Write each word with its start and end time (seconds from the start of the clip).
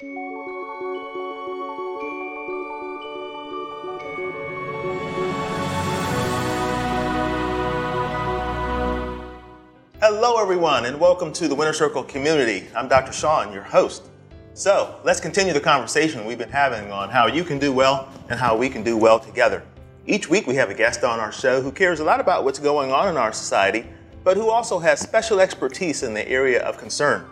Hello, 0.00 0.16
everyone, 10.40 10.86
and 10.86 10.98
welcome 10.98 11.34
to 11.34 11.48
the 11.48 11.54
Winner 11.54 11.74
Circle 11.74 12.04
community. 12.04 12.66
I'm 12.74 12.88
Dr. 12.88 13.12
Sean, 13.12 13.52
your 13.52 13.62
host. 13.62 14.08
So, 14.54 14.98
let's 15.04 15.20
continue 15.20 15.52
the 15.52 15.60
conversation 15.60 16.24
we've 16.24 16.38
been 16.38 16.48
having 16.48 16.90
on 16.90 17.10
how 17.10 17.26
you 17.26 17.44
can 17.44 17.58
do 17.58 17.70
well 17.70 18.08
and 18.30 18.40
how 18.40 18.56
we 18.56 18.70
can 18.70 18.82
do 18.82 18.96
well 18.96 19.20
together. 19.20 19.62
Each 20.06 20.30
week, 20.30 20.46
we 20.46 20.54
have 20.54 20.70
a 20.70 20.74
guest 20.74 21.04
on 21.04 21.20
our 21.20 21.30
show 21.30 21.60
who 21.60 21.70
cares 21.70 22.00
a 22.00 22.04
lot 22.04 22.20
about 22.20 22.44
what's 22.44 22.58
going 22.58 22.90
on 22.90 23.08
in 23.08 23.18
our 23.18 23.34
society, 23.34 23.84
but 24.24 24.38
who 24.38 24.48
also 24.48 24.78
has 24.78 24.98
special 24.98 25.40
expertise 25.40 26.02
in 26.02 26.14
the 26.14 26.26
area 26.26 26.62
of 26.62 26.78
concern. 26.78 27.26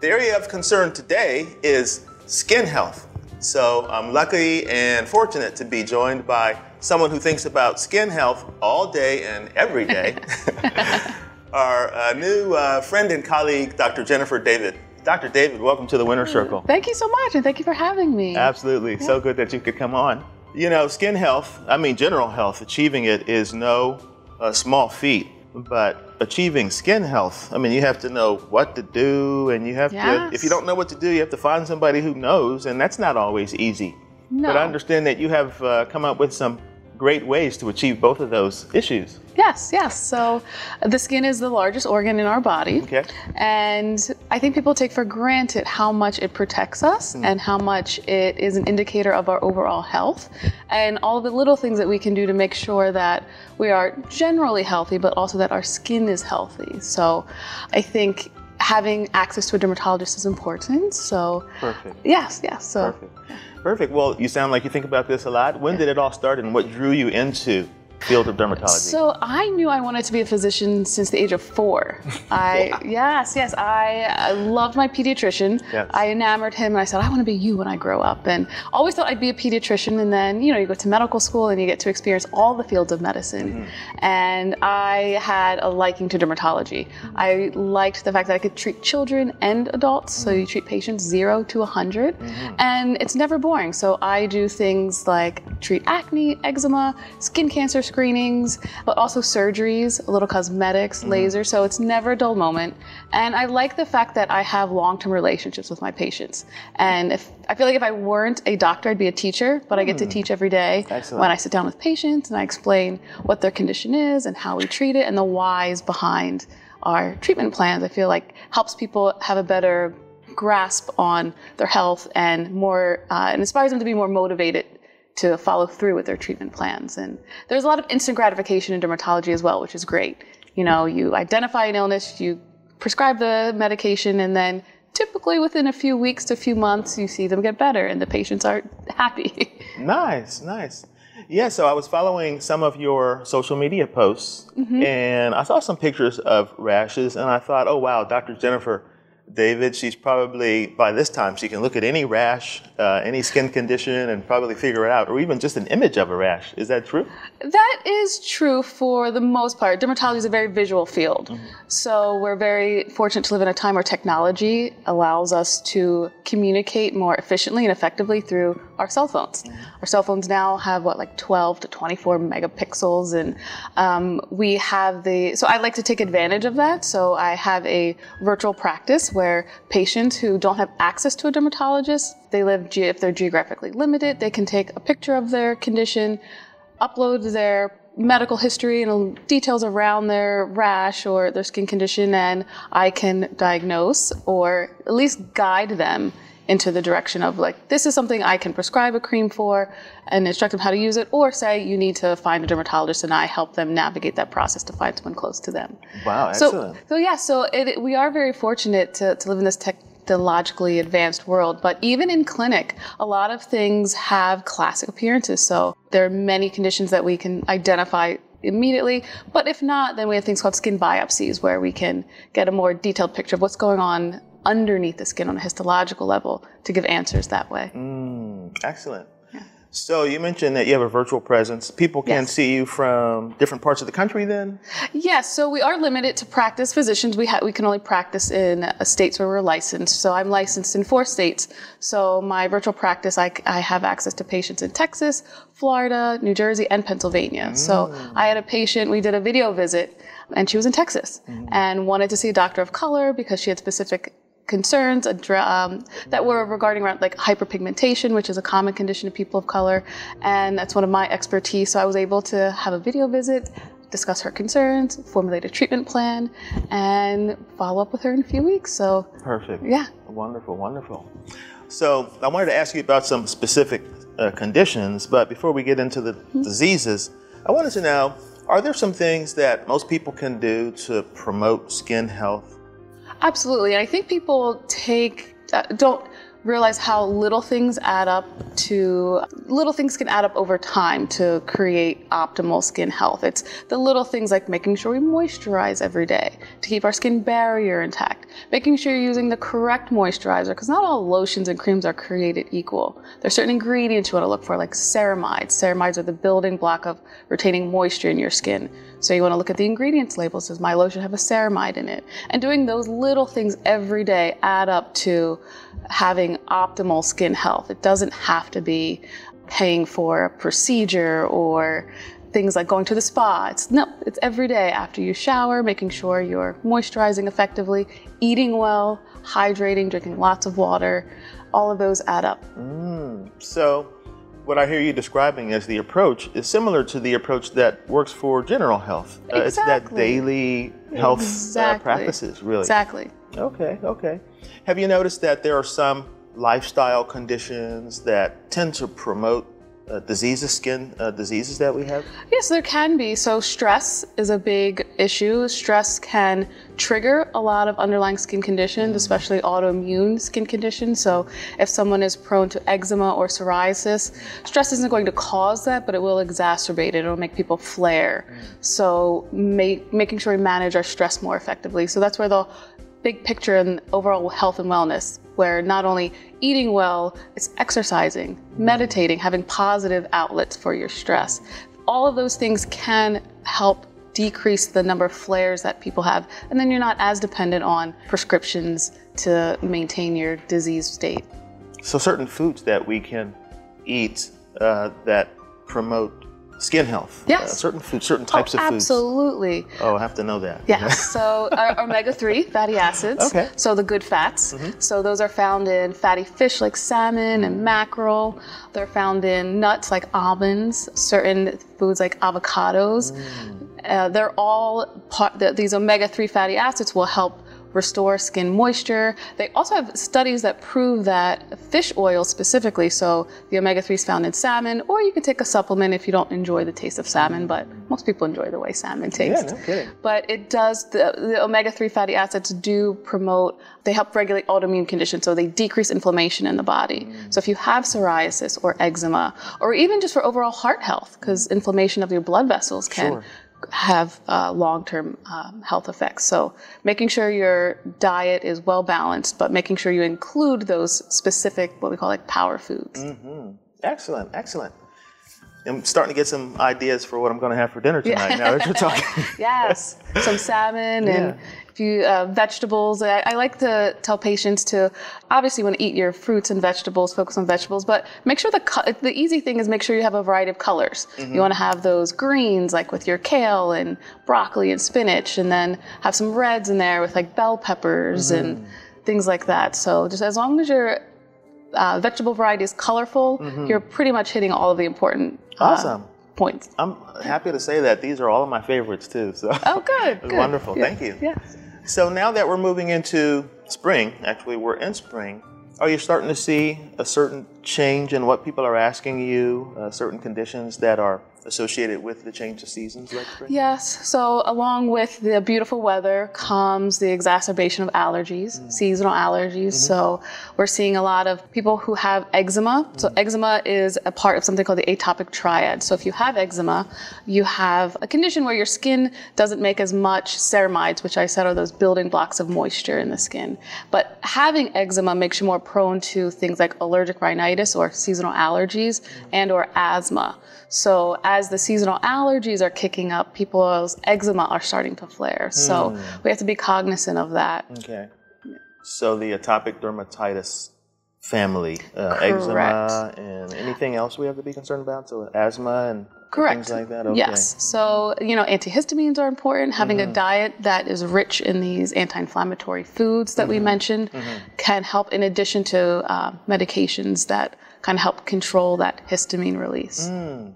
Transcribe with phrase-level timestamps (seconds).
[0.00, 3.08] The area of concern today is skin health.
[3.40, 8.48] So, I'm lucky and fortunate to be joined by someone who thinks about skin health
[8.62, 10.16] all day and every day.
[11.52, 14.04] our uh, new uh, friend and colleague, Dr.
[14.04, 14.78] Jennifer David.
[15.02, 15.28] Dr.
[15.28, 16.62] David, welcome to the Winner Circle.
[16.68, 18.36] Thank you so much, and thank you for having me.
[18.36, 18.92] Absolutely.
[18.92, 19.06] Yeah.
[19.06, 20.24] So good that you could come on.
[20.54, 23.98] You know, skin health, I mean, general health, achieving it is no
[24.38, 25.26] uh, small feat,
[25.62, 29.74] but achieving skin health, I mean, you have to know what to do, and you
[29.74, 30.30] have yes.
[30.30, 32.66] to, if you don't know what to do, you have to find somebody who knows,
[32.66, 33.94] and that's not always easy.
[34.30, 34.48] No.
[34.48, 36.60] But I understand that you have uh, come up with some
[36.98, 39.20] great ways to achieve both of those issues.
[39.36, 39.96] Yes, yes.
[39.96, 40.42] So
[40.82, 42.82] the skin is the largest organ in our body.
[42.82, 43.04] Okay.
[43.36, 44.00] And
[44.32, 47.24] I think people take for granted how much it protects us mm.
[47.24, 50.28] and how much it is an indicator of our overall health
[50.70, 53.24] and all the little things that we can do to make sure that
[53.58, 56.80] we are generally healthy, but also that our skin is healthy.
[56.80, 57.24] So
[57.72, 60.94] I think having access to a dermatologist is important.
[60.94, 61.94] So Perfect.
[62.04, 62.66] Yes, yes.
[62.66, 63.18] So Perfect.
[63.62, 63.92] Perfect.
[63.92, 65.60] Well, you sound like you think about this a lot.
[65.60, 67.68] When did it all start and what drew you into
[68.00, 68.68] field of dermatology?
[68.68, 72.00] So I knew I wanted to be a physician since the age of four.
[72.30, 72.80] I wow.
[72.84, 75.60] yes, yes, I, I, loved my pediatrician.
[75.72, 75.90] Yes.
[75.90, 78.26] I enamored him, and I said I want to be you when I grow up.
[78.26, 80.00] And always thought I'd be a pediatrician.
[80.00, 82.54] And then you know you go to medical school and you get to experience all
[82.54, 83.52] the fields of medicine.
[83.52, 83.98] Mm-hmm.
[83.98, 86.86] And I had a liking to dermatology.
[86.86, 87.16] Mm-hmm.
[87.16, 90.14] I liked the fact that I could treat children and adults.
[90.14, 90.24] Mm-hmm.
[90.24, 92.54] So you treat patients zero to 100, mm-hmm.
[92.58, 93.72] and it's never boring.
[93.72, 100.10] So I do things like treat acne, eczema, skin cancer screenings, but also surgeries, a
[100.10, 101.10] little cosmetics, mm-hmm.
[101.10, 101.44] laser.
[101.44, 102.74] So it's never a dull moment.
[103.12, 106.44] And I like the fact that I have long-term relationships with my patients.
[106.76, 109.78] And if I feel like if I weren't a doctor, I'd be a teacher, but
[109.78, 110.10] I get to mm.
[110.10, 111.20] teach every day Excellent.
[111.20, 114.56] when I sit down with patients and I explain what their condition is and how
[114.56, 116.46] we treat it and the whys behind
[116.82, 117.82] our treatment plans.
[117.82, 119.94] I feel like helps people have a better
[120.36, 124.66] grasp on their health and more uh, and inspires them to be more motivated
[125.18, 126.96] to follow through with their treatment plans.
[126.96, 127.18] And
[127.48, 130.22] there's a lot of instant gratification in dermatology as well, which is great.
[130.54, 132.40] You know, you identify an illness, you
[132.78, 134.62] prescribe the medication, and then
[134.94, 138.00] typically within a few weeks to a few months, you see them get better and
[138.00, 139.52] the patients are happy.
[139.78, 140.86] nice, nice.
[141.28, 144.82] Yeah, so I was following some of your social media posts mm-hmm.
[144.82, 148.34] and I saw some pictures of rashes and I thought, oh wow, Dr.
[148.34, 148.84] Jennifer
[149.34, 153.48] David, she's probably, by this time, she can look at any rash, uh, any skin
[153.48, 156.54] condition, and probably figure it out, or even just an image of a rash.
[156.56, 157.06] Is that true?
[157.40, 159.80] That is true for the most part.
[159.80, 161.28] Dermatology is a very visual field.
[161.28, 161.46] Mm-hmm.
[161.68, 166.94] So we're very fortunate to live in a time where technology allows us to communicate
[166.94, 169.42] more efficiently and effectively through our cell phones.
[169.42, 169.64] Mm-hmm.
[169.80, 173.36] Our cell phones now have, what, like 12 to 24 megapixels, and
[173.76, 176.84] um, we have the, so I like to take advantage of that.
[176.84, 182.16] So I have a virtual practice where patients who don't have access to a dermatologist,
[182.30, 186.20] they live, if they're geographically limited, they can take a picture of their condition,
[186.80, 192.90] upload their medical history and details around their rash or their skin condition, and I
[192.90, 196.12] can diagnose or at least guide them
[196.48, 199.72] into the direction of like this is something I can prescribe a cream for
[200.08, 203.04] and instruct them how to use it, or say you need to find a dermatologist
[203.04, 205.76] and I help them navigate that process to find someone close to them.
[206.04, 206.76] Wow, excellent.
[206.76, 210.78] So, so yeah, so it, we are very fortunate to, to live in this technologically
[210.78, 215.46] advanced world, but even in clinic, a lot of things have classic appearances.
[215.46, 219.04] So there are many conditions that we can identify immediately.
[219.32, 222.52] But if not, then we have things called skin biopsies where we can get a
[222.52, 226.72] more detailed picture of what's going on underneath the skin on a histological level to
[226.72, 227.70] give answers that way.
[227.74, 229.08] Mm, excellent.
[229.70, 231.70] So you mentioned that you have a virtual presence.
[231.70, 232.32] People can yes.
[232.32, 234.58] see you from different parts of the country then?
[234.94, 237.18] Yes, so we are limited to practice physicians.
[237.18, 240.00] We, ha- we can only practice in uh, states where we're licensed.
[240.00, 241.48] So I'm licensed in four states.
[241.80, 246.66] So my virtual practice, I, I have access to patients in Texas, Florida, New Jersey,
[246.70, 247.50] and Pennsylvania.
[247.52, 247.56] Mm.
[247.56, 250.00] So I had a patient, we did a video visit,
[250.32, 251.46] and she was in Texas mm.
[251.52, 254.14] and wanted to see a doctor of color because she had specific
[254.48, 259.38] concerns um, that were regarding around like hyperpigmentation, which is a common condition of people
[259.38, 259.84] of color,
[260.22, 261.70] and that's one of my expertise.
[261.70, 263.50] So I was able to have a video visit,
[263.90, 266.30] discuss her concerns, formulate a treatment plan,
[266.70, 268.72] and follow up with her in a few weeks.
[268.72, 269.62] So perfect.
[269.64, 269.86] Yeah.
[270.08, 271.08] Wonderful, wonderful.
[271.68, 273.82] So I wanted to ask you about some specific
[274.18, 276.42] uh, conditions, but before we get into the Mm-hmm.
[276.42, 277.10] diseases,
[277.46, 278.14] I wanted to know
[278.48, 282.57] are there some things that most people can do to promote skin health?
[283.20, 283.76] Absolutely.
[283.76, 286.04] I think people take uh, don't
[286.48, 291.42] realize how little things add up to little things can add up over time to
[291.46, 293.22] create optimal skin health.
[293.22, 297.22] It's the little things like making sure we moisturize every day to keep our skin
[297.22, 301.84] barrier intact, making sure you're using the correct moisturizer because not all lotions and creams
[301.84, 303.00] are created equal.
[303.20, 305.52] There's certain ingredients you want to look for like ceramides.
[305.52, 306.98] Ceramides are the building block of
[307.28, 308.70] retaining moisture in your skin.
[309.00, 310.46] So you want to look at the ingredients labels.
[310.46, 312.04] Says my lotion have a ceramide in it.
[312.30, 315.38] And doing those little things every day add up to
[315.88, 317.70] having optimal skin health.
[317.70, 319.00] It doesn't have to be
[319.46, 321.90] paying for a procedure or
[322.32, 323.48] things like going to the spa.
[323.50, 327.86] It's no, it's every day after you shower, making sure you're moisturizing effectively,
[328.20, 331.10] eating well, hydrating, drinking lots of water.
[331.54, 332.44] All of those add up.
[333.38, 333.84] So,
[334.44, 338.12] what I hear you describing as the approach is similar to the approach that works
[338.12, 339.20] for general health.
[339.32, 342.60] Uh, it's that daily health uh, practices, really.
[342.60, 343.10] Exactly.
[343.36, 344.20] Okay, okay.
[344.64, 346.06] Have you noticed that there are some
[346.38, 349.46] lifestyle conditions that tend to promote
[349.90, 352.04] uh, diseases, skin uh, diseases that we have?
[352.30, 353.14] Yes, there can be.
[353.14, 355.48] So, stress is a big issue.
[355.48, 361.00] Stress can trigger a lot of underlying skin conditions, especially autoimmune skin conditions.
[361.00, 361.26] So,
[361.58, 365.94] if someone is prone to eczema or psoriasis, stress isn't going to cause that, but
[365.94, 366.96] it will exacerbate it.
[366.96, 368.26] It'll make people flare.
[368.60, 371.86] So, make, making sure we manage our stress more effectively.
[371.86, 372.46] So, that's where the
[373.02, 379.18] big picture and overall health and wellness, where not only eating well, it's exercising, meditating,
[379.18, 381.40] having positive outlets for your stress.
[381.86, 386.58] All of those things can help decrease the number of flares that people have, and
[386.58, 391.24] then you're not as dependent on prescriptions to maintain your disease state.
[391.82, 393.34] So, certain foods that we can
[393.86, 394.30] eat
[394.60, 395.28] uh, that
[395.66, 396.17] promote
[396.58, 397.24] skin health.
[397.26, 397.52] Yes.
[397.52, 398.74] Uh, certain foods, certain types of foods.
[398.74, 399.66] Absolutely.
[399.80, 400.62] Oh, I have to know that.
[400.66, 401.10] Yes.
[401.10, 403.24] So our omega-3 fatty acids.
[403.24, 403.46] Okay.
[403.46, 403.56] Mm-hmm.
[403.56, 404.54] So the good fats.
[404.78, 408.40] So those are found in fatty fish like salmon and mackerel.
[408.72, 413.12] They're found in nuts like almonds, certain foods like avocados.
[413.12, 413.68] Mm.
[413.84, 415.38] Uh, they're all part.
[415.38, 417.40] The, these omega-3 fatty acids will help
[417.82, 419.06] restore skin moisture.
[419.40, 421.36] They also have studies that prove that
[421.72, 423.08] fish oil specifically, so
[423.50, 426.30] the omega 3s found in salmon, or you can take a supplement if you don't
[426.40, 429.52] enjoy the taste of salmon, but most people enjoy the way salmon tastes.
[429.52, 429.88] Yeah, no kidding.
[430.02, 433.52] but it does the, the omega-3 fatty acids do promote
[433.84, 437.32] they help regulate autoimmune conditions so they decrease inflammation in the body mm.
[437.32, 441.40] so if you have psoriasis or eczema or even just for overall heart health because
[441.58, 443.24] inflammation of your blood vessels can Sure.
[443.70, 446.24] Have uh, long-term um, health effects.
[446.24, 451.72] So making sure your diet is well balanced but making sure you include those specific
[451.80, 453.02] what we call like power foods.
[453.82, 454.74] Excellent, excellent.
[455.66, 458.38] I'm starting to get some ideas for what I'm going to have for dinner tonight
[458.38, 459.04] now that you're talking.
[459.38, 461.12] Yes, some salmon Yeah.
[461.16, 461.38] and
[461.68, 463.02] a few uh, vegetables.
[463.02, 464.90] I, I like to tell patients to
[465.30, 468.96] obviously want to eat your fruits and vegetables, focus on vegetables, but make sure the
[469.02, 471.06] the easy thing is make sure you have a variety of colors.
[471.18, 473.96] You want to have those greens like with your kale and
[474.26, 478.64] broccoli and spinach, and then have some reds in there with like bell peppers and
[479.04, 479.76] things like that.
[479.76, 481.00] So just as long as your
[481.74, 483.38] uh, vegetable variety is colorful,
[483.68, 486.04] you're pretty much hitting all of the important uh, Awesome.
[486.36, 486.70] points.
[486.78, 489.32] I'm happy to say that these are all of my favorites too.
[489.34, 490.20] So Oh, good.
[490.22, 490.32] Good.
[490.32, 490.76] wonderful.
[490.78, 490.84] Yeah.
[490.84, 491.16] Thank you.
[491.20, 491.34] Yeah.
[491.84, 495.42] So now that we're moving into spring, actually we're in spring.
[495.80, 499.72] Are you starting to see a certain change in what people are asking you?
[499.78, 503.12] Uh, certain conditions that are associated with the change of seasons?
[503.48, 504.06] Yes.
[504.06, 508.70] So, along with the beautiful weather comes the exacerbation of allergies, mm-hmm.
[508.70, 509.74] seasonal allergies.
[509.74, 509.90] Mm-hmm.
[509.90, 510.22] So,
[510.56, 512.88] we're seeing a lot of people who have eczema.
[512.96, 513.18] So, mm-hmm.
[513.18, 515.82] eczema is a part of something called the atopic triad.
[515.82, 516.86] So, if you have eczema,
[517.26, 521.46] you have a condition where your skin doesn't make as much ceramides, which I said
[521.46, 523.58] are those building blocks of moisture in the skin.
[523.90, 529.00] But having eczema makes you more prone to things like allergic rhinitis or seasonal allergies
[529.32, 530.36] and or asthma.
[530.68, 535.48] So as the seasonal allergies are kicking up, people's eczema are starting to flare.
[535.52, 537.64] So we have to be cognizant of that.
[537.78, 538.04] Okay.
[538.82, 540.70] So the atopic dermatitis
[541.20, 545.08] family, uh, eczema, and anything else we have to be concerned about?
[545.08, 546.54] So asthma and Correct.
[546.54, 547.06] things like that.
[547.06, 547.18] Okay.
[547.18, 547.40] Yes.
[547.62, 549.74] So, you know, antihistamines are important.
[549.74, 550.10] Having Mm-hmm.
[550.10, 553.50] a diet that is rich in these anti inflammatory foods that Mm-hmm.
[553.50, 554.10] we mentioned
[554.56, 555.78] can help, in addition to
[556.10, 560.08] uh, medications that kind of help control that histamine release.
[560.08, 560.54] Mm.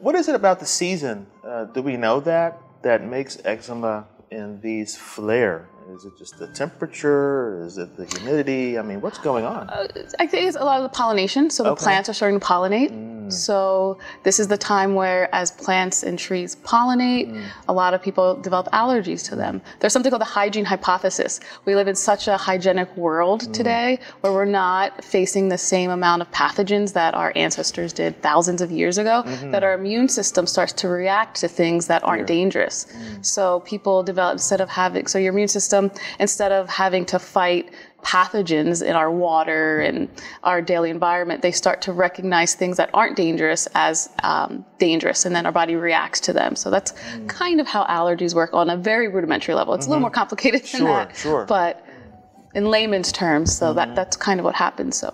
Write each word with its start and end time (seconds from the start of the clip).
What 0.00 0.14
is 0.14 0.28
it 0.28 0.36
about 0.36 0.60
the 0.60 0.66
season? 0.66 1.26
Uh, 1.42 1.64
do 1.64 1.82
we 1.82 1.96
know 1.96 2.20
that 2.20 2.60
that 2.82 3.04
makes 3.04 3.36
eczema 3.44 4.06
and 4.30 4.62
these 4.62 4.96
flare? 4.96 5.68
Is 5.94 6.04
it 6.04 6.18
just 6.18 6.38
the 6.38 6.48
temperature? 6.48 7.64
Is 7.64 7.78
it 7.78 7.96
the 7.96 8.04
humidity? 8.04 8.78
I 8.78 8.82
mean, 8.82 9.00
what's 9.00 9.18
going 9.18 9.46
on? 9.46 9.70
Uh, 9.70 9.88
I 10.18 10.26
think 10.26 10.46
it's 10.46 10.56
a 10.56 10.64
lot 10.64 10.76
of 10.76 10.82
the 10.82 10.94
pollination. 10.94 11.48
So 11.48 11.62
the 11.62 11.70
Okay. 11.70 11.84
plants 11.84 12.08
are 12.10 12.12
starting 12.12 12.38
to 12.38 12.44
pollinate. 12.44 12.90
Mm. 12.90 13.32
So 13.32 13.98
this 14.22 14.38
is 14.38 14.48
the 14.48 14.56
time 14.56 14.94
where, 14.94 15.34
as 15.34 15.50
plants 15.50 16.02
and 16.02 16.18
trees 16.18 16.56
pollinate, 16.56 17.30
mm. 17.30 17.42
a 17.68 17.72
lot 17.72 17.94
of 17.94 18.02
people 18.02 18.36
develop 18.36 18.68
allergies 18.72 19.22
to 19.28 19.36
them. 19.36 19.62
There's 19.80 19.92
something 19.94 20.10
called 20.10 20.26
the 20.28 20.34
hygiene 20.40 20.64
hypothesis. 20.66 21.40
We 21.64 21.74
live 21.74 21.88
in 21.88 21.94
such 21.94 22.28
a 22.28 22.36
hygienic 22.36 22.94
world 22.96 23.42
mm. 23.42 23.52
today 23.52 23.98
where 24.20 24.32
we're 24.32 24.44
not 24.66 25.02
facing 25.02 25.48
the 25.48 25.58
same 25.58 25.90
amount 25.90 26.20
of 26.22 26.30
pathogens 26.32 26.92
that 26.94 27.14
our 27.14 27.32
ancestors 27.34 27.92
did 27.92 28.20
thousands 28.22 28.60
of 28.60 28.70
years 28.70 28.98
ago, 28.98 29.22
mm-hmm. 29.24 29.50
that 29.52 29.62
our 29.64 29.74
immune 29.74 30.08
system 30.08 30.46
starts 30.46 30.72
to 30.74 30.88
react 30.88 31.40
to 31.40 31.48
things 31.48 31.86
that 31.86 32.04
aren't 32.04 32.26
dangerous. 32.26 32.86
So 33.22 33.60
people 33.60 34.02
develop, 34.02 34.34
instead 34.34 34.60
of 34.60 34.68
having, 34.68 35.06
so 35.06 35.18
your 35.18 35.32
immune 35.32 35.48
system, 35.48 35.77
instead 36.18 36.52
of 36.52 36.68
having 36.68 37.04
to 37.06 37.18
fight 37.18 37.64
pathogens 38.02 38.82
in 38.90 38.94
our 38.94 39.10
water 39.10 39.80
and 39.80 40.08
our 40.44 40.62
daily 40.62 40.90
environment, 40.90 41.42
they 41.42 41.50
start 41.52 41.78
to 41.82 41.92
recognize 41.92 42.54
things 42.54 42.76
that 42.76 42.88
aren't 42.94 43.16
dangerous 43.16 43.66
as 43.74 44.08
um, 44.22 44.64
dangerous, 44.78 45.26
and 45.26 45.34
then 45.34 45.44
our 45.46 45.52
body 45.52 45.74
reacts 45.74 46.20
to 46.20 46.32
them. 46.32 46.54
So 46.56 46.70
that's 46.70 46.92
kind 47.26 47.60
of 47.60 47.66
how 47.66 47.84
allergies 47.86 48.34
work 48.34 48.50
on 48.54 48.70
a 48.70 48.76
very 48.76 49.08
rudimentary 49.08 49.54
level. 49.54 49.74
It's 49.74 49.86
a 49.86 49.88
little 49.90 50.00
more 50.08 50.16
complicated 50.22 50.60
than 50.62 50.80
Sure, 50.82 50.88
that, 51.04 51.16
sure. 51.16 51.44
but 51.46 51.84
in 52.54 52.64
layman's 52.70 53.10
terms, 53.12 53.48
so 53.58 53.72
that 53.74 53.94
that's 53.94 54.16
kind 54.16 54.38
of 54.40 54.44
what 54.44 54.54
happens. 54.54 54.96
So 54.96 55.08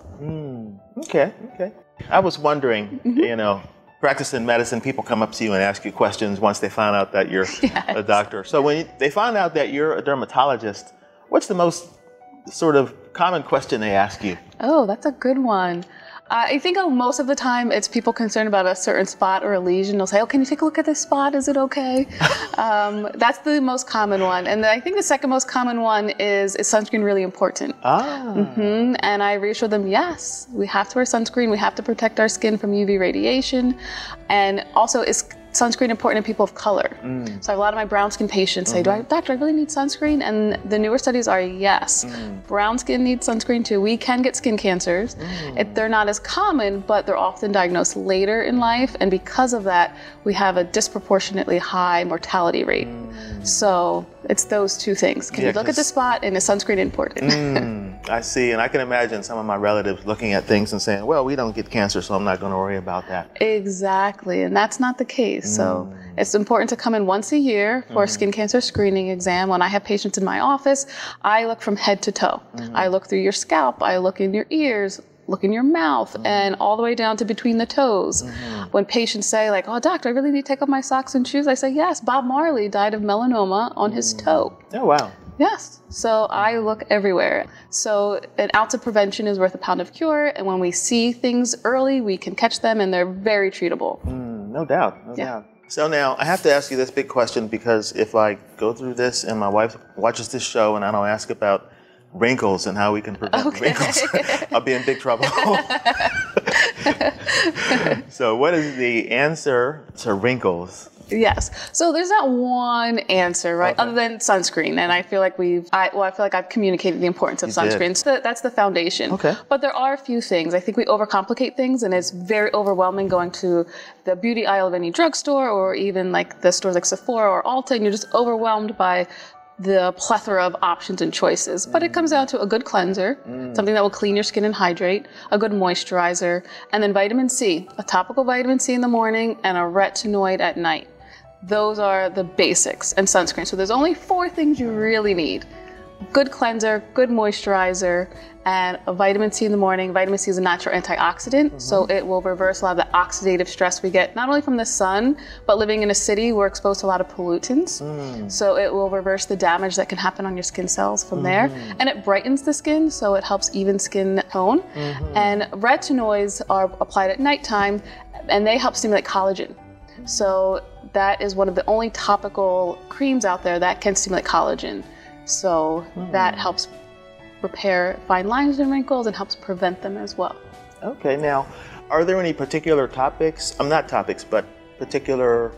Okay, 1.08 1.32
okay. 1.54 1.72
I 2.10 2.20
was 2.20 2.38
wondering, 2.38 3.00
Mm-hmm. 3.04 3.18
you 3.30 3.36
know, 3.36 3.62
practicing 4.04 4.44
medicine, 4.44 4.82
people 4.82 5.02
come 5.02 5.22
up 5.22 5.32
to 5.32 5.44
you 5.44 5.54
and 5.54 5.62
ask 5.62 5.82
you 5.82 5.90
questions 5.90 6.38
once 6.38 6.58
they 6.58 6.68
find 6.68 6.94
out 6.94 7.10
that 7.12 7.30
you're 7.30 7.46
a 7.88 8.02
doctor. 8.02 8.44
So 8.44 8.60
when 8.60 8.86
they 8.98 9.08
find 9.08 9.34
out 9.34 9.54
that 9.54 9.72
you're 9.72 9.96
a 9.96 10.02
dermatologist, 10.02 10.92
what's 11.30 11.46
the 11.46 11.54
most 11.54 11.88
sort 12.46 12.76
of 12.76 12.94
common 13.14 13.42
question 13.42 13.80
they 13.80 13.92
ask 13.92 14.22
you? 14.22 14.36
Oh, 14.60 14.84
that's 14.84 15.06
a 15.06 15.12
good 15.12 15.38
one. 15.38 15.86
Uh, 16.30 16.46
I 16.48 16.58
think 16.58 16.78
uh, 16.78 16.88
most 16.88 17.20
of 17.20 17.26
the 17.26 17.34
time 17.34 17.70
it's 17.70 17.86
people 17.86 18.12
concerned 18.12 18.48
about 18.48 18.64
a 18.66 18.74
certain 18.74 19.04
spot 19.04 19.44
or 19.44 19.52
a 19.52 19.60
lesion. 19.60 19.98
They'll 19.98 20.06
say, 20.06 20.20
"Oh, 20.22 20.26
can 20.26 20.40
you 20.40 20.46
take 20.46 20.62
a 20.62 20.64
look 20.64 20.78
at 20.78 20.86
this 20.86 21.00
spot? 21.00 21.34
Is 21.34 21.48
it 21.48 21.56
okay?" 21.58 22.06
um, 22.56 23.08
that's 23.16 23.38
the 23.38 23.60
most 23.60 23.86
common 23.86 24.22
one, 24.22 24.46
and 24.46 24.64
I 24.64 24.80
think 24.80 24.96
the 24.96 25.02
second 25.02 25.28
most 25.28 25.48
common 25.48 25.82
one 25.82 26.10
is: 26.18 26.56
Is 26.56 26.66
sunscreen 26.66 27.04
really 27.04 27.22
important? 27.22 27.76
Ah, 27.84 28.32
Mhm, 28.34 28.96
And 29.00 29.22
I 29.22 29.34
reassure 29.34 29.68
them, 29.68 29.86
yes, 29.86 30.48
we 30.52 30.66
have 30.66 30.88
to 30.90 30.96
wear 30.98 31.04
sunscreen. 31.04 31.50
We 31.50 31.58
have 31.58 31.74
to 31.74 31.82
protect 31.82 32.18
our 32.18 32.28
skin 32.28 32.56
from 32.56 32.72
UV 32.72 32.98
radiation, 32.98 33.76
and 34.30 34.64
also 34.74 35.02
is 35.02 35.24
sunscreen 35.54 35.88
important 35.88 36.18
in 36.18 36.24
people 36.24 36.44
of 36.44 36.54
color? 36.54 36.96
Mm. 37.02 37.42
So 37.42 37.54
a 37.54 37.56
lot 37.56 37.72
of 37.72 37.76
my 37.76 37.84
brown 37.84 38.10
skin 38.10 38.28
patients 38.28 38.70
say, 38.70 38.82
"Do 38.82 38.90
I, 38.90 38.98
mm-hmm. 38.98 39.08
doctor, 39.08 39.32
I 39.32 39.36
really 39.36 39.52
need 39.52 39.68
sunscreen?" 39.68 40.22
And 40.22 40.58
the 40.70 40.78
newer 40.78 40.98
studies 40.98 41.26
are 41.28 41.40
yes, 41.40 42.04
mm. 42.04 42.46
brown 42.46 42.78
skin 42.78 43.02
needs 43.04 43.26
sunscreen 43.26 43.64
too. 43.64 43.80
We 43.80 43.96
can 43.96 44.22
get 44.22 44.36
skin 44.36 44.56
cancers. 44.56 45.14
Mm. 45.14 45.60
It, 45.60 45.74
they're 45.74 45.88
not 45.88 46.08
as 46.08 46.18
common, 46.18 46.80
but 46.80 47.06
they're 47.06 47.16
often 47.16 47.52
diagnosed 47.52 47.96
later 47.96 48.42
in 48.42 48.58
life, 48.58 48.96
and 49.00 49.10
because 49.10 49.52
of 49.52 49.64
that, 49.64 49.96
we 50.24 50.34
have 50.34 50.56
a 50.56 50.64
disproportionately 50.64 51.58
high 51.58 52.04
mortality 52.04 52.64
rate. 52.64 52.88
So 53.42 54.06
it's 54.30 54.44
those 54.44 54.78
two 54.78 54.94
things. 54.94 55.30
Can 55.30 55.42
Yeah, 55.42 55.48
you 55.48 55.54
look 55.54 55.68
at 55.68 55.76
the 55.76 55.84
spot, 55.84 56.20
and 56.24 56.36
is 56.36 56.44
sunscreen 56.48 56.78
important? 56.78 57.32
I 58.08 58.20
see, 58.20 58.50
and 58.52 58.60
I 58.60 58.68
can 58.68 58.80
imagine 58.82 59.22
some 59.22 59.38
of 59.38 59.46
my 59.46 59.56
relatives 59.56 60.04
looking 60.04 60.34
at 60.34 60.44
things 60.44 60.72
and 60.72 60.80
saying, 60.82 61.06
"Well, 61.06 61.24
we 61.24 61.36
don't 61.36 61.54
get 61.54 61.70
cancer, 61.70 62.02
so 62.02 62.14
I'm 62.14 62.24
not 62.24 62.38
going 62.38 62.52
to 62.52 62.58
worry 62.58 62.76
about 62.76 63.08
that." 63.08 63.30
Exactly, 63.40 64.42
and 64.42 64.54
that's 64.54 64.78
not 64.78 64.98
the 64.98 65.04
case. 65.06 65.56
So 65.56 65.88
Mm. 65.90 65.96
it's 66.18 66.34
important 66.34 66.68
to 66.70 66.76
come 66.76 66.94
in 66.94 67.06
once 67.06 67.32
a 67.32 67.38
year 67.38 67.84
for 67.88 67.94
Mm-hmm. 67.94 68.02
a 68.02 68.08
skin 68.08 68.32
cancer 68.32 68.60
screening 68.60 69.08
exam. 69.08 69.48
When 69.48 69.62
I 69.62 69.68
have 69.68 69.84
patients 69.84 70.18
in 70.18 70.24
my 70.24 70.40
office, 70.40 70.86
I 71.22 71.46
look 71.46 71.62
from 71.62 71.76
head 71.76 72.02
to 72.02 72.12
toe. 72.12 72.40
Mm-hmm. 72.56 72.76
I 72.76 72.88
look 72.88 73.06
through 73.08 73.20
your 73.20 73.32
scalp, 73.32 73.82
I 73.82 73.96
look 73.96 74.20
in 74.20 74.34
your 74.34 74.46
ears, 74.50 75.00
look 75.26 75.42
in 75.42 75.52
your 75.52 75.62
mouth, 75.62 76.12
Mm-hmm. 76.12 76.26
and 76.26 76.56
all 76.60 76.76
the 76.76 76.82
way 76.82 76.94
down 76.94 77.16
to 77.16 77.24
between 77.24 77.56
the 77.56 77.66
toes. 77.66 78.22
When 78.72 78.84
patients 78.84 79.26
say, 79.26 79.50
like, 79.50 79.64
oh, 79.66 79.78
doctor, 79.80 80.10
I 80.10 80.12
really 80.12 80.30
need 80.30 80.44
to 80.44 80.48
take 80.52 80.60
off 80.60 80.68
my 80.68 80.82
socks 80.82 81.14
and 81.14 81.26
shoes, 81.26 81.46
I 81.46 81.54
say, 81.54 81.70
yes, 81.70 82.00
Bob 82.00 82.26
Marley 82.26 82.68
died 82.68 82.92
of 82.92 83.00
melanoma 83.00 83.72
on 83.76 83.92
his 83.92 84.12
Mm. 84.12 84.18
toe. 84.24 84.52
Oh 84.74 84.84
wow. 84.84 85.10
Yes. 85.38 85.80
So 85.88 86.24
I 86.26 86.58
look 86.58 86.84
everywhere. 86.90 87.46
So 87.70 88.20
an 88.38 88.50
ounce 88.54 88.74
of 88.74 88.82
prevention 88.82 89.26
is 89.26 89.38
worth 89.38 89.54
a 89.54 89.58
pound 89.58 89.80
of 89.80 89.92
cure. 89.92 90.26
And 90.36 90.46
when 90.46 90.60
we 90.60 90.70
see 90.70 91.12
things 91.12 91.56
early, 91.64 92.00
we 92.00 92.16
can 92.16 92.34
catch 92.36 92.60
them 92.60 92.80
and 92.80 92.92
they're 92.94 93.06
very 93.10 93.50
treatable. 93.50 94.00
Mm, 94.06 94.48
no 94.50 94.64
doubt, 94.64 95.06
no 95.06 95.14
Yeah. 95.16 95.24
doubt. 95.24 95.46
So 95.68 95.88
now 95.88 96.14
I 96.18 96.24
have 96.24 96.42
to 96.42 96.52
ask 96.52 96.70
you 96.70 96.76
this 96.76 96.90
big 96.90 97.08
question 97.08 97.48
because 97.48 97.92
if 97.92 98.14
I 98.14 98.34
go 98.58 98.72
through 98.72 98.94
this 98.94 99.24
and 99.24 99.40
my 99.40 99.48
wife 99.48 99.76
watches 99.96 100.28
this 100.28 100.42
show 100.44 100.76
and 100.76 100.84
I 100.84 100.92
don't 100.92 101.08
ask 101.08 101.30
about 101.30 101.70
wrinkles 102.12 102.66
and 102.68 102.78
how 102.78 102.92
we 102.92 103.00
can 103.00 103.16
prevent 103.16 103.46
Okay. 103.46 103.60
wrinkles, 103.72 104.02
I'll 104.52 104.60
be 104.60 104.74
in 104.74 104.84
big 104.84 105.00
trouble. 105.00 105.24
so, 108.08 108.36
what 108.36 108.54
is 108.54 108.76
the 108.76 109.10
answer 109.10 109.84
to 109.98 110.14
wrinkles? 110.14 110.90
Yes. 111.08 111.50
So 111.72 111.92
there's 111.92 112.08
not 112.08 112.30
one 112.30 112.98
answer, 113.10 113.56
right? 113.56 113.74
Okay. 113.74 113.82
Other 113.82 113.92
than 113.92 114.18
sunscreen. 114.18 114.78
And 114.78 114.92
I 114.92 115.02
feel 115.02 115.20
like 115.20 115.38
we've, 115.38 115.68
I, 115.72 115.90
well, 115.92 116.02
I 116.02 116.10
feel 116.10 116.24
like 116.24 116.34
I've 116.34 116.48
communicated 116.48 117.00
the 117.00 117.06
importance 117.06 117.42
of 117.42 117.50
You 117.50 117.54
sunscreen. 117.54 117.96
So 117.96 118.20
that's 118.22 118.40
the 118.40 118.50
foundation. 118.50 119.12
Okay. 119.12 119.34
But 119.48 119.60
there 119.60 119.74
are 119.74 119.94
a 119.94 119.98
few 119.98 120.20
things. 120.20 120.54
I 120.54 120.60
think 120.60 120.76
we 120.76 120.84
overcomplicate 120.86 121.56
things 121.56 121.82
and 121.82 121.92
it's 121.92 122.10
very 122.10 122.52
overwhelming 122.52 123.08
going 123.08 123.30
to 123.32 123.66
the 124.04 124.16
beauty 124.16 124.46
aisle 124.46 124.68
of 124.68 124.74
any 124.74 124.90
drugstore 124.90 125.48
or 125.48 125.74
even 125.74 126.12
like 126.12 126.40
the 126.40 126.52
stores 126.52 126.74
like 126.74 126.84
Sephora 126.84 127.30
or 127.30 127.42
Ulta 127.42 127.72
and 127.72 127.82
you're 127.82 127.92
just 127.92 128.12
overwhelmed 128.14 128.76
by 128.76 129.06
the 129.58 129.94
plethora 129.96 130.44
of 130.44 130.56
options 130.62 131.00
and 131.00 131.12
choices. 131.12 131.66
But 131.66 131.82
it 131.82 131.92
comes 131.92 132.10
down 132.10 132.26
to 132.28 132.40
a 132.40 132.46
good 132.46 132.64
cleanser, 132.64 133.18
mm. 133.26 133.54
something 133.54 133.74
that 133.74 133.82
will 133.82 133.90
clean 133.90 134.16
your 134.16 134.24
skin 134.24 134.44
and 134.44 134.54
hydrate, 134.54 135.06
a 135.30 135.38
good 135.38 135.52
moisturizer, 135.52 136.44
and 136.72 136.82
then 136.82 136.92
vitamin 136.92 137.28
C, 137.28 137.68
a 137.78 137.82
topical 137.82 138.24
vitamin 138.24 138.58
C 138.58 138.74
in 138.74 138.80
the 138.80 138.88
morning 138.88 139.38
and 139.44 139.56
a 139.56 139.60
retinoid 139.60 140.40
at 140.40 140.56
night. 140.56 140.88
Those 141.46 141.78
are 141.78 142.08
the 142.08 142.24
basics 142.24 142.94
and 142.94 143.06
sunscreen. 143.06 143.46
So 143.46 143.56
there's 143.56 143.70
only 143.70 143.92
four 143.92 144.28
things 144.30 144.58
you 144.58 144.70
really 144.70 145.12
need. 145.12 145.44
Good 146.12 146.30
cleanser, 146.30 146.82
good 146.94 147.10
moisturizer, 147.10 148.14
and 148.46 148.78
a 148.86 148.92
vitamin 148.92 149.30
C 149.30 149.44
in 149.44 149.52
the 149.52 149.58
morning. 149.58 149.92
Vitamin 149.92 150.18
C 150.18 150.30
is 150.30 150.38
a 150.38 150.40
natural 150.40 150.78
antioxidant, 150.78 151.46
mm-hmm. 151.46 151.58
so 151.58 151.84
it 151.90 152.06
will 152.06 152.20
reverse 152.20 152.60
a 152.60 152.64
lot 152.64 152.78
of 152.78 152.86
the 152.86 152.92
oxidative 152.92 153.46
stress 153.46 153.82
we 153.82 153.90
get 153.90 154.14
not 154.14 154.28
only 154.28 154.40
from 154.40 154.56
the 154.56 154.64
sun, 154.64 155.16
but 155.46 155.56
living 155.56 155.82
in 155.82 155.90
a 155.90 155.94
city, 155.94 156.32
we're 156.32 156.46
exposed 156.46 156.80
to 156.80 156.86
a 156.86 156.88
lot 156.88 157.00
of 157.00 157.08
pollutants. 157.08 157.80
Mm. 157.80 158.30
So 158.30 158.56
it 158.56 158.72
will 158.72 158.90
reverse 158.90 159.24
the 159.24 159.36
damage 159.36 159.76
that 159.76 159.88
can 159.88 159.98
happen 159.98 160.26
on 160.26 160.36
your 160.36 160.42
skin 160.42 160.68
cells 160.68 161.04
from 161.04 161.22
there. 161.22 161.48
Mm-hmm. 161.48 161.80
And 161.80 161.88
it 161.88 162.04
brightens 162.04 162.42
the 162.42 162.52
skin, 162.52 162.90
so 162.90 163.14
it 163.14 163.24
helps 163.24 163.50
even 163.54 163.78
skin 163.78 164.22
tone. 164.30 164.60
Mm-hmm. 164.60 165.16
And 165.16 165.42
retinoids 165.52 166.42
are 166.50 166.64
applied 166.80 167.10
at 167.10 167.20
nighttime, 167.20 167.82
and 168.28 168.46
they 168.46 168.58
help 168.58 168.76
stimulate 168.76 169.04
collagen. 169.04 169.54
So 170.06 170.62
that 170.94 171.20
is 171.20 171.36
one 171.36 171.48
of 171.48 171.54
the 171.54 171.66
only 171.66 171.90
topical 171.90 172.78
creams 172.88 173.24
out 173.24 173.42
there 173.42 173.58
that 173.58 173.80
can 173.80 173.94
stimulate 173.94 174.24
collagen. 174.24 174.82
So 175.26 175.80
hmm. 175.94 176.10
that 176.12 176.36
helps 176.36 176.68
repair 177.42 178.00
fine 178.08 178.26
lines 178.26 178.58
and 178.58 178.70
wrinkles 178.70 179.06
and 179.06 179.14
helps 179.14 179.34
prevent 179.34 179.82
them 179.82 179.96
as 179.96 180.16
well. 180.16 180.36
Okay, 180.82 181.16
now, 181.16 181.46
are 181.90 182.04
there 182.04 182.18
any 182.18 182.32
particular 182.32 182.88
topics? 182.88 183.54
I'm 183.60 183.68
not 183.68 183.88
topics, 183.88 184.24
but 184.24 184.44
particular 184.78 185.52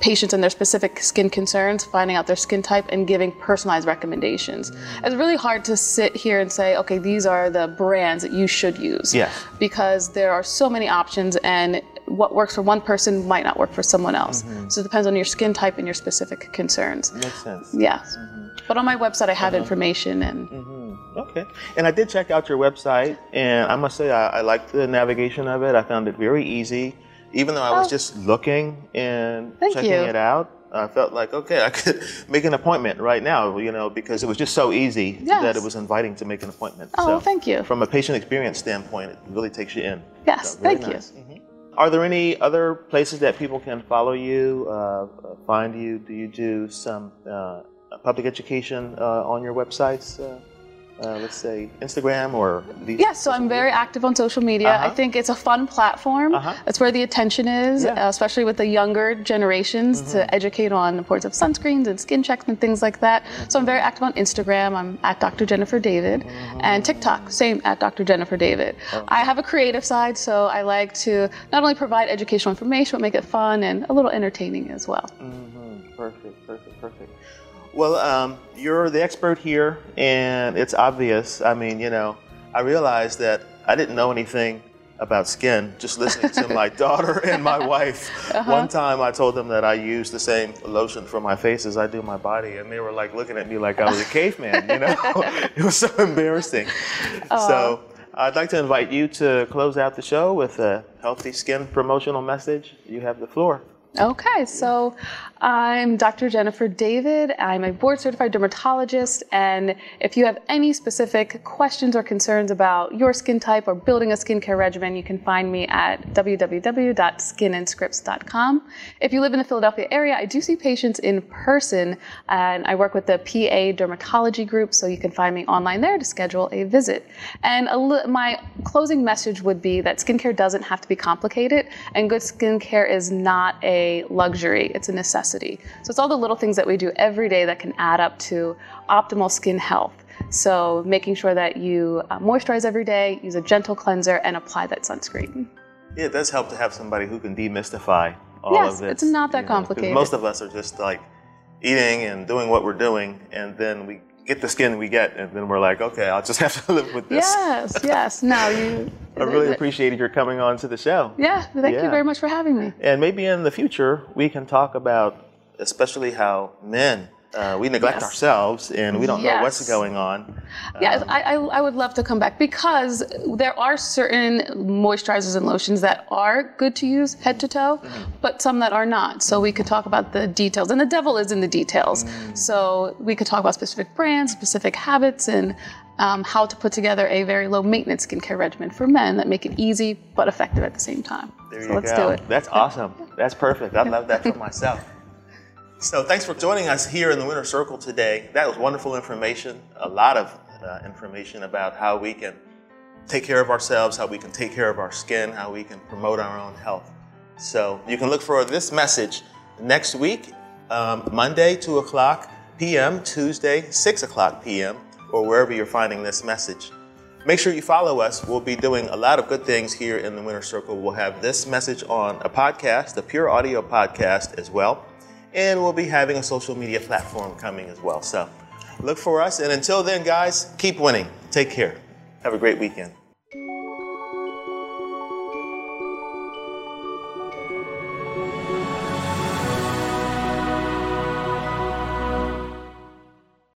patients 0.00 0.32
and 0.32 0.42
their 0.42 0.50
specific 0.50 1.00
skin 1.00 1.30
concerns, 1.30 1.84
finding 1.84 2.16
out 2.16 2.26
their 2.26 2.36
skin 2.36 2.62
type, 2.62 2.86
and 2.88 3.06
giving 3.06 3.30
personalized 3.32 3.86
recommendations. 3.86 4.72
It's 5.04 5.14
really 5.14 5.36
hard 5.36 5.64
to 5.66 5.76
sit 5.76 6.16
here 6.16 6.40
and 6.40 6.50
say, 6.50 6.76
okay, 6.76 6.98
these 6.98 7.26
are 7.26 7.50
the 7.50 7.68
brands 7.68 8.22
that 8.22 8.32
you 8.32 8.46
should 8.46 8.78
use. 8.78 9.14
Yes. 9.14 9.44
Because 9.58 10.12
there 10.12 10.32
are 10.32 10.42
so 10.42 10.70
many 10.70 10.88
options, 10.88 11.36
and 11.36 11.82
what 12.10 12.34
works 12.34 12.54
for 12.56 12.62
one 12.62 12.80
person 12.80 13.26
might 13.26 13.44
not 13.44 13.58
work 13.58 13.72
for 13.72 13.82
someone 13.82 14.14
else. 14.14 14.42
Mm-hmm. 14.42 14.68
So 14.68 14.80
it 14.80 14.84
depends 14.84 15.06
on 15.06 15.14
your 15.16 15.24
skin 15.24 15.52
type 15.52 15.78
and 15.78 15.86
your 15.86 15.94
specific 15.94 16.52
concerns. 16.52 17.12
Makes 17.14 17.42
sense. 17.42 17.74
Yes. 17.74 18.16
Mm-hmm. 18.18 18.48
But 18.68 18.76
on 18.76 18.84
my 18.84 18.96
website, 18.96 19.28
I 19.28 19.34
have 19.34 19.54
uh-huh. 19.54 19.62
information 19.62 20.22
and 20.22 20.48
mm-hmm. 20.48 20.80
Okay. 21.16 21.44
And 21.76 21.86
I 21.86 21.90
did 21.90 22.08
check 22.08 22.30
out 22.30 22.48
your 22.48 22.56
website, 22.58 23.18
and 23.32 23.70
I 23.70 23.74
must 23.74 23.96
say 23.96 24.10
I, 24.10 24.28
I 24.28 24.40
liked 24.42 24.72
the 24.72 24.86
navigation 24.86 25.48
of 25.48 25.62
it. 25.64 25.74
I 25.74 25.82
found 25.82 26.06
it 26.06 26.16
very 26.16 26.44
easy, 26.44 26.94
even 27.32 27.54
though 27.56 27.62
I 27.62 27.72
was 27.72 27.88
Oh. 27.88 27.90
just 27.90 28.16
looking 28.18 28.88
and 28.94 29.58
Thank 29.58 29.74
checking 29.74 29.90
you. 29.90 29.96
it 29.96 30.14
out. 30.16 30.50
I 30.72 30.86
felt 30.86 31.12
like 31.12 31.34
okay, 31.34 31.64
I 31.64 31.70
could 31.70 32.00
make 32.28 32.44
an 32.44 32.54
appointment 32.54 33.00
right 33.00 33.22
now, 33.22 33.58
you 33.58 33.72
know, 33.72 33.90
because 33.90 34.22
it 34.22 34.26
was 34.26 34.36
just 34.36 34.54
so 34.54 34.72
easy 34.72 35.18
Yes. 35.22 35.42
that 35.42 35.56
it 35.56 35.62
was 35.64 35.74
inviting 35.74 36.14
to 36.16 36.24
make 36.24 36.44
an 36.44 36.48
appointment. 36.48 36.92
Oh, 36.96 37.06
So, 37.06 37.20
thank 37.20 37.44
you. 37.44 37.64
From 37.64 37.82
a 37.82 37.86
patient 37.88 38.16
experience 38.16 38.58
standpoint, 38.58 39.10
it 39.10 39.18
really 39.30 39.50
takes 39.50 39.74
you 39.74 39.82
in. 39.82 40.00
Yes, 40.28 40.52
So, 40.52 40.60
thank 40.60 40.86
you. 40.86 40.92
nice. 40.92 41.12
Are 41.80 41.88
there 41.88 42.04
any 42.04 42.38
other 42.38 42.74
places 42.74 43.20
that 43.20 43.38
people 43.38 43.58
can 43.58 43.80
follow 43.80 44.12
you, 44.12 44.66
uh, 44.68 44.72
uh, 44.74 45.06
find 45.46 45.74
you? 45.74 45.98
Do 45.98 46.12
you 46.12 46.28
do 46.28 46.68
some 46.68 47.10
uh, 47.26 47.62
public 48.04 48.26
education 48.26 48.94
uh, 48.98 49.24
on 49.24 49.42
your 49.42 49.54
websites? 49.54 50.20
Uh, 51.02 51.16
let's 51.16 51.34
say 51.36 51.70
Instagram 51.80 52.34
or 52.34 52.62
these? 52.84 53.00
Yes, 53.00 53.22
so 53.22 53.30
I'm 53.30 53.48
very 53.48 53.70
active 53.70 54.04
on 54.04 54.14
social 54.14 54.42
media. 54.42 54.68
I 54.68 54.74
Uh-huh. 54.86 54.94
think 54.94 55.16
it's 55.16 55.30
a 55.30 55.34
fun 55.34 55.66
platform. 55.66 56.34
Uh-huh. 56.34 56.52
That's 56.66 56.78
where 56.78 56.92
the 56.92 57.02
attention 57.02 57.48
is, 57.48 57.84
Yeah. 57.84 57.90
Mm-hmm. 57.94 57.98
uh, 58.04 58.08
especially 58.08 58.44
with 58.44 58.58
the 58.58 58.66
younger 58.66 59.14
generations, 59.14 60.02
to 60.12 60.18
educate 60.34 60.72
on 60.72 60.94
the 60.94 60.98
importance 60.98 61.24
of 61.24 61.32
sunscreens 61.32 61.86
and 61.86 61.98
skin 61.98 62.22
checks 62.22 62.44
and 62.48 62.60
things 62.60 62.82
like 62.82 63.00
that. 63.00 63.24
So 63.48 63.58
I'm 63.58 63.64
very 63.64 63.78
active 63.78 64.02
on 64.02 64.12
Instagram. 64.12 64.74
I'm 64.76 64.98
at 65.02 65.20
Dr. 65.20 65.46
Jennifer 65.46 65.78
David. 65.78 66.20
Mm-hmm. 66.20 66.60
And 66.62 66.84
TikTok, 66.84 67.30
same 67.30 67.62
at 67.64 67.80
Dr. 67.80 68.04
Jennifer 68.04 68.36
David. 68.36 68.76
I 69.08 69.20
have 69.24 69.38
a 69.38 69.42
creative 69.42 69.84
side, 69.84 70.18
so 70.18 70.46
I 70.46 70.60
like 70.62 70.92
to 71.06 71.30
not 71.50 71.62
only 71.62 71.74
provide 71.74 72.10
educational 72.10 72.50
information, 72.52 72.98
but 72.98 73.02
make 73.02 73.14
it 73.14 73.24
fun 73.24 73.62
and 73.62 73.86
a 73.88 73.92
little 73.94 74.10
entertaining 74.10 74.70
as 74.70 74.86
well. 74.86 75.08
Mhm. 75.22 75.49
Well, 77.80 77.96
um, 77.96 78.36
you're 78.54 78.90
the 78.90 79.02
expert 79.02 79.38
here, 79.38 79.78
and 79.96 80.58
it's 80.58 80.74
obvious. 80.74 81.40
I 81.40 81.54
mean, 81.54 81.80
you 81.80 81.88
know, 81.88 82.18
I 82.52 82.60
realized 82.60 83.18
that 83.20 83.40
I 83.66 83.74
didn't 83.74 83.96
know 83.96 84.12
anything 84.12 84.62
about 84.98 85.26
skin 85.26 85.74
just 85.78 85.98
listening 85.98 86.30
to 86.32 86.48
my 86.48 86.68
daughter 86.84 87.24
and 87.24 87.42
my 87.42 87.56
wife. 87.66 88.10
One 88.46 88.68
time 88.68 89.00
I 89.00 89.10
told 89.10 89.34
them 89.34 89.48
that 89.48 89.64
I 89.64 89.72
use 89.72 90.10
the 90.10 90.20
same 90.20 90.52
lotion 90.62 91.06
for 91.06 91.22
my 91.22 91.34
face 91.34 91.64
as 91.64 91.78
I 91.78 91.86
do 91.86 92.02
my 92.02 92.18
body, 92.18 92.58
and 92.58 92.70
they 92.70 92.80
were 92.80 92.92
like 92.92 93.14
looking 93.14 93.38
at 93.38 93.48
me 93.48 93.56
like 93.56 93.80
I 93.80 93.88
was 93.88 93.98
a 93.98 94.04
caveman, 94.04 94.68
you 94.68 94.78
know? 94.78 94.94
it 95.56 95.64
was 95.64 95.76
so 95.76 95.88
embarrassing. 95.96 96.68
So 97.30 97.80
I'd 98.12 98.36
like 98.36 98.50
to 98.50 98.58
invite 98.58 98.92
you 98.92 99.08
to 99.08 99.48
close 99.50 99.78
out 99.78 99.96
the 99.96 100.02
show 100.02 100.34
with 100.34 100.58
a 100.58 100.84
healthy 101.00 101.32
skin 101.32 101.66
promotional 101.66 102.20
message. 102.20 102.74
You 102.84 103.00
have 103.00 103.20
the 103.20 103.26
floor. 103.26 103.62
Okay, 103.98 104.44
so 104.44 104.94
I'm 105.40 105.96
Dr. 105.96 106.28
Jennifer 106.28 106.68
David. 106.68 107.32
I'm 107.40 107.64
a 107.64 107.72
board 107.72 107.98
certified 107.98 108.30
dermatologist, 108.30 109.24
and 109.32 109.74
if 109.98 110.16
you 110.16 110.24
have 110.26 110.38
any 110.48 110.72
specific 110.72 111.42
questions 111.42 111.96
or 111.96 112.04
concerns 112.04 112.52
about 112.52 112.94
your 112.94 113.12
skin 113.12 113.40
type 113.40 113.66
or 113.66 113.74
building 113.74 114.12
a 114.12 114.14
skincare 114.14 114.56
regimen, 114.56 114.94
you 114.94 115.02
can 115.02 115.18
find 115.18 115.50
me 115.50 115.66
at 115.66 116.02
www.skinandscripts.com. 116.14 118.62
If 119.00 119.12
you 119.12 119.20
live 119.20 119.32
in 119.32 119.40
the 119.40 119.44
Philadelphia 119.44 119.88
area, 119.90 120.14
I 120.14 120.24
do 120.24 120.40
see 120.40 120.54
patients 120.54 121.00
in 121.00 121.20
person, 121.22 121.96
and 122.28 122.64
I 122.66 122.76
work 122.76 122.94
with 122.94 123.06
the 123.06 123.18
PA 123.18 123.72
Dermatology 123.76 124.46
Group, 124.46 124.72
so 124.72 124.86
you 124.86 124.98
can 124.98 125.10
find 125.10 125.34
me 125.34 125.44
online 125.46 125.80
there 125.80 125.98
to 125.98 126.04
schedule 126.04 126.48
a 126.52 126.62
visit. 126.62 127.08
And 127.42 127.66
a 127.66 127.76
li- 127.76 128.06
my 128.06 128.40
closing 128.62 129.02
message 129.02 129.42
would 129.42 129.60
be 129.60 129.80
that 129.80 129.98
skincare 129.98 130.36
doesn't 130.36 130.62
have 130.62 130.80
to 130.80 130.86
be 130.86 130.94
complicated, 130.94 131.66
and 131.96 132.08
good 132.08 132.22
skincare 132.22 132.88
is 132.88 133.10
not 133.10 133.56
a 133.64 133.79
luxury, 134.10 134.66
it's 134.74 134.88
a 134.88 134.92
necessity. 134.92 135.58
So 135.82 135.90
it's 135.90 135.98
all 135.98 136.08
the 136.08 136.16
little 136.24 136.36
things 136.36 136.56
that 136.56 136.66
we 136.66 136.76
do 136.76 136.90
every 136.96 137.28
day 137.28 137.44
that 137.44 137.58
can 137.58 137.72
add 137.78 138.00
up 138.00 138.18
to 138.30 138.56
optimal 138.88 139.30
skin 139.30 139.58
health. 139.58 139.96
So 140.30 140.82
making 140.86 141.14
sure 141.16 141.34
that 141.34 141.56
you 141.56 142.02
uh, 142.10 142.18
moisturize 142.18 142.64
every 142.64 142.84
day, 142.84 143.20
use 143.22 143.34
a 143.34 143.40
gentle 143.40 143.74
cleanser, 143.74 144.16
and 144.24 144.36
apply 144.36 144.66
that 144.68 144.82
sunscreen. 144.82 145.48
Yeah, 145.96 146.06
it 146.06 146.12
does 146.12 146.30
help 146.30 146.48
to 146.50 146.56
have 146.56 146.72
somebody 146.72 147.06
who 147.06 147.18
can 147.18 147.34
demystify 147.34 148.14
all 148.44 148.52
Yes, 148.54 148.74
of 148.74 148.78
this. 148.80 148.92
it's 148.92 149.02
not 149.02 149.32
that 149.32 149.38
you 149.38 149.42
know, 149.44 149.54
complicated. 149.54 149.94
Most 149.94 150.12
of 150.12 150.24
us 150.24 150.40
are 150.42 150.48
just 150.48 150.78
like 150.78 151.00
eating 151.62 152.04
and 152.04 152.26
doing 152.26 152.48
what 152.48 152.64
we're 152.64 152.80
doing, 152.88 153.20
and 153.32 153.56
then 153.58 153.86
we 153.86 154.00
get 154.30 154.40
the 154.40 154.48
skin 154.48 154.78
we 154.78 154.88
get, 154.88 155.16
and 155.16 155.32
then 155.32 155.48
we're 155.48 155.58
like, 155.58 155.80
okay, 155.80 156.08
I'll 156.08 156.22
just 156.22 156.38
have 156.46 156.64
to 156.66 156.72
live 156.72 156.94
with 156.94 157.08
this. 157.08 157.24
Yes, 157.24 157.76
yes. 157.82 158.22
No, 158.22 158.48
you. 158.60 158.90
I 159.16 159.24
really 159.24 159.52
appreciated 159.52 159.98
your 159.98 160.08
coming 160.08 160.38
on 160.40 160.56
to 160.58 160.68
the 160.68 160.76
show. 160.76 161.12
Yeah, 161.18 161.42
thank 161.42 161.74
Yeah. 161.74 161.84
you 161.84 161.90
very 161.90 162.04
much 162.04 162.18
for 162.20 162.28
having 162.28 162.56
me. 162.58 162.72
And 162.80 163.00
maybe 163.00 163.24
in 163.24 163.42
the 163.42 163.50
future, 163.50 164.02
we 164.14 164.28
can 164.28 164.46
talk 164.46 164.74
about 164.74 165.26
especially 165.58 166.12
how 166.12 166.52
men, 166.64 167.08
uh, 167.34 167.56
we 167.60 167.68
neglect 167.68 167.96
Yes. 167.96 168.02
ourselves 168.02 168.70
and 168.72 168.98
we 168.98 169.06
don't 169.06 169.22
know 169.22 169.40
what's 169.42 169.66
going 169.68 169.96
on. 169.96 170.42
Yes, 170.80 171.04
I, 171.08 171.22
I, 171.22 171.34
I 171.34 171.60
would 171.60 171.74
love 171.74 171.94
to 171.94 172.02
come 172.02 172.18
back 172.18 172.38
because 172.38 173.04
there 173.36 173.56
are 173.58 173.76
certain 173.76 174.40
moisturizers 174.56 175.36
and 175.36 175.46
lotions 175.46 175.80
that 175.82 176.06
are 176.10 176.54
good 176.58 176.74
to 176.76 176.86
use 176.86 177.14
head 177.14 177.38
to 177.40 177.48
toe, 177.48 177.80
but 178.20 178.42
some 178.42 178.58
that 178.60 178.72
are 178.72 178.86
not. 178.86 179.22
So 179.22 179.40
we 179.40 179.52
could 179.52 179.66
talk 179.66 179.86
about 179.86 180.12
the 180.12 180.26
details, 180.26 180.70
and 180.70 180.80
the 180.80 180.86
devil 180.86 181.18
is 181.18 181.30
in 181.30 181.40
the 181.40 181.48
details. 181.48 182.04
So 182.34 182.96
we 182.98 183.14
could 183.14 183.26
talk 183.26 183.40
about 183.40 183.54
specific 183.54 183.94
brands, 183.94 184.32
specific 184.32 184.74
habits, 184.74 185.28
and 185.28 185.54
um, 185.98 186.24
how 186.24 186.46
to 186.46 186.56
put 186.56 186.72
together 186.72 187.06
a 187.08 187.22
very 187.24 187.46
low 187.46 187.62
maintenance 187.62 188.06
skincare 188.06 188.38
regimen 188.38 188.70
for 188.70 188.86
men 188.86 189.16
that 189.18 189.28
make 189.28 189.44
it 189.46 189.52
easy 189.58 189.94
but 190.16 190.26
effective 190.28 190.64
at 190.64 190.74
the 190.74 190.80
same 190.80 191.02
time. 191.02 191.30
There 191.50 191.62
so 191.62 191.68
you 191.68 191.74
let's 191.74 191.92
go. 191.92 192.08
do 192.08 192.08
it. 192.14 192.28
That's 192.28 192.48
awesome. 192.48 192.94
That's 193.16 193.34
perfect. 193.34 193.76
I 193.76 193.82
love 193.82 194.08
that 194.08 194.22
for 194.22 194.34
myself. 194.34 194.84
So 195.82 196.02
thanks 196.02 196.26
for 196.26 196.34
joining 196.34 196.68
us 196.68 196.86
here 196.86 197.10
in 197.10 197.18
the 197.18 197.24
Winner 197.24 197.42
Circle 197.42 197.78
today. 197.78 198.28
That 198.34 198.46
was 198.46 198.58
wonderful 198.58 198.96
information. 198.96 199.62
A 199.76 199.88
lot 199.88 200.18
of 200.18 200.38
uh, 200.62 200.80
information 200.84 201.44
about 201.44 201.74
how 201.74 201.96
we 201.96 202.12
can 202.12 202.34
take 203.08 203.24
care 203.24 203.40
of 203.40 203.48
ourselves, 203.48 203.96
how 203.96 204.06
we 204.06 204.18
can 204.18 204.30
take 204.30 204.52
care 204.52 204.68
of 204.68 204.78
our 204.78 204.92
skin, 204.92 205.32
how 205.32 205.50
we 205.50 205.64
can 205.64 205.80
promote 205.88 206.20
our 206.20 206.38
own 206.38 206.54
health. 206.56 206.90
So 207.38 207.80
you 207.88 207.96
can 207.96 208.10
look 208.10 208.20
for 208.20 208.44
this 208.44 208.70
message 208.70 209.22
next 209.58 209.94
week, 209.94 210.34
um, 210.68 211.08
Monday, 211.12 211.56
2 211.56 211.78
o'clock 211.78 212.30
p.m., 212.58 213.02
Tuesday, 213.02 213.70
6 213.70 214.02
o'clock 214.02 214.44
p.m., 214.44 214.76
or 215.14 215.26
wherever 215.26 215.50
you're 215.50 215.64
finding 215.64 216.02
this 216.02 216.22
message. 216.22 216.72
Make 217.24 217.38
sure 217.38 217.54
you 217.54 217.62
follow 217.62 218.00
us. 218.00 218.22
We'll 218.26 218.40
be 218.40 218.54
doing 218.54 218.86
a 218.90 218.96
lot 218.96 219.18
of 219.18 219.28
good 219.28 219.46
things 219.46 219.72
here 219.72 219.96
in 219.96 220.14
the 220.14 220.22
Winner 220.22 220.42
Circle. 220.42 220.78
We'll 220.78 220.92
have 220.92 221.22
this 221.22 221.46
message 221.46 221.82
on 221.88 222.16
a 222.20 222.28
podcast, 222.28 222.98
a 222.98 223.02
pure 223.02 223.30
audio 223.30 223.62
podcast 223.62 224.38
as 224.38 224.50
well. 224.50 224.84
And 225.32 225.62
we'll 225.62 225.72
be 225.72 225.86
having 225.86 226.16
a 226.16 226.22
social 226.22 226.56
media 226.56 226.80
platform 226.80 227.36
coming 227.38 227.66
as 227.68 227.80
well. 227.80 228.02
So 228.02 228.28
look 228.80 228.98
for 228.98 229.20
us. 229.20 229.40
And 229.40 229.52
until 229.52 229.82
then, 229.82 230.04
guys, 230.04 230.52
keep 230.58 230.78
winning. 230.78 231.06
Take 231.30 231.50
care. 231.50 231.76
Have 232.22 232.34
a 232.34 232.38
great 232.38 232.58
weekend. 232.58 232.92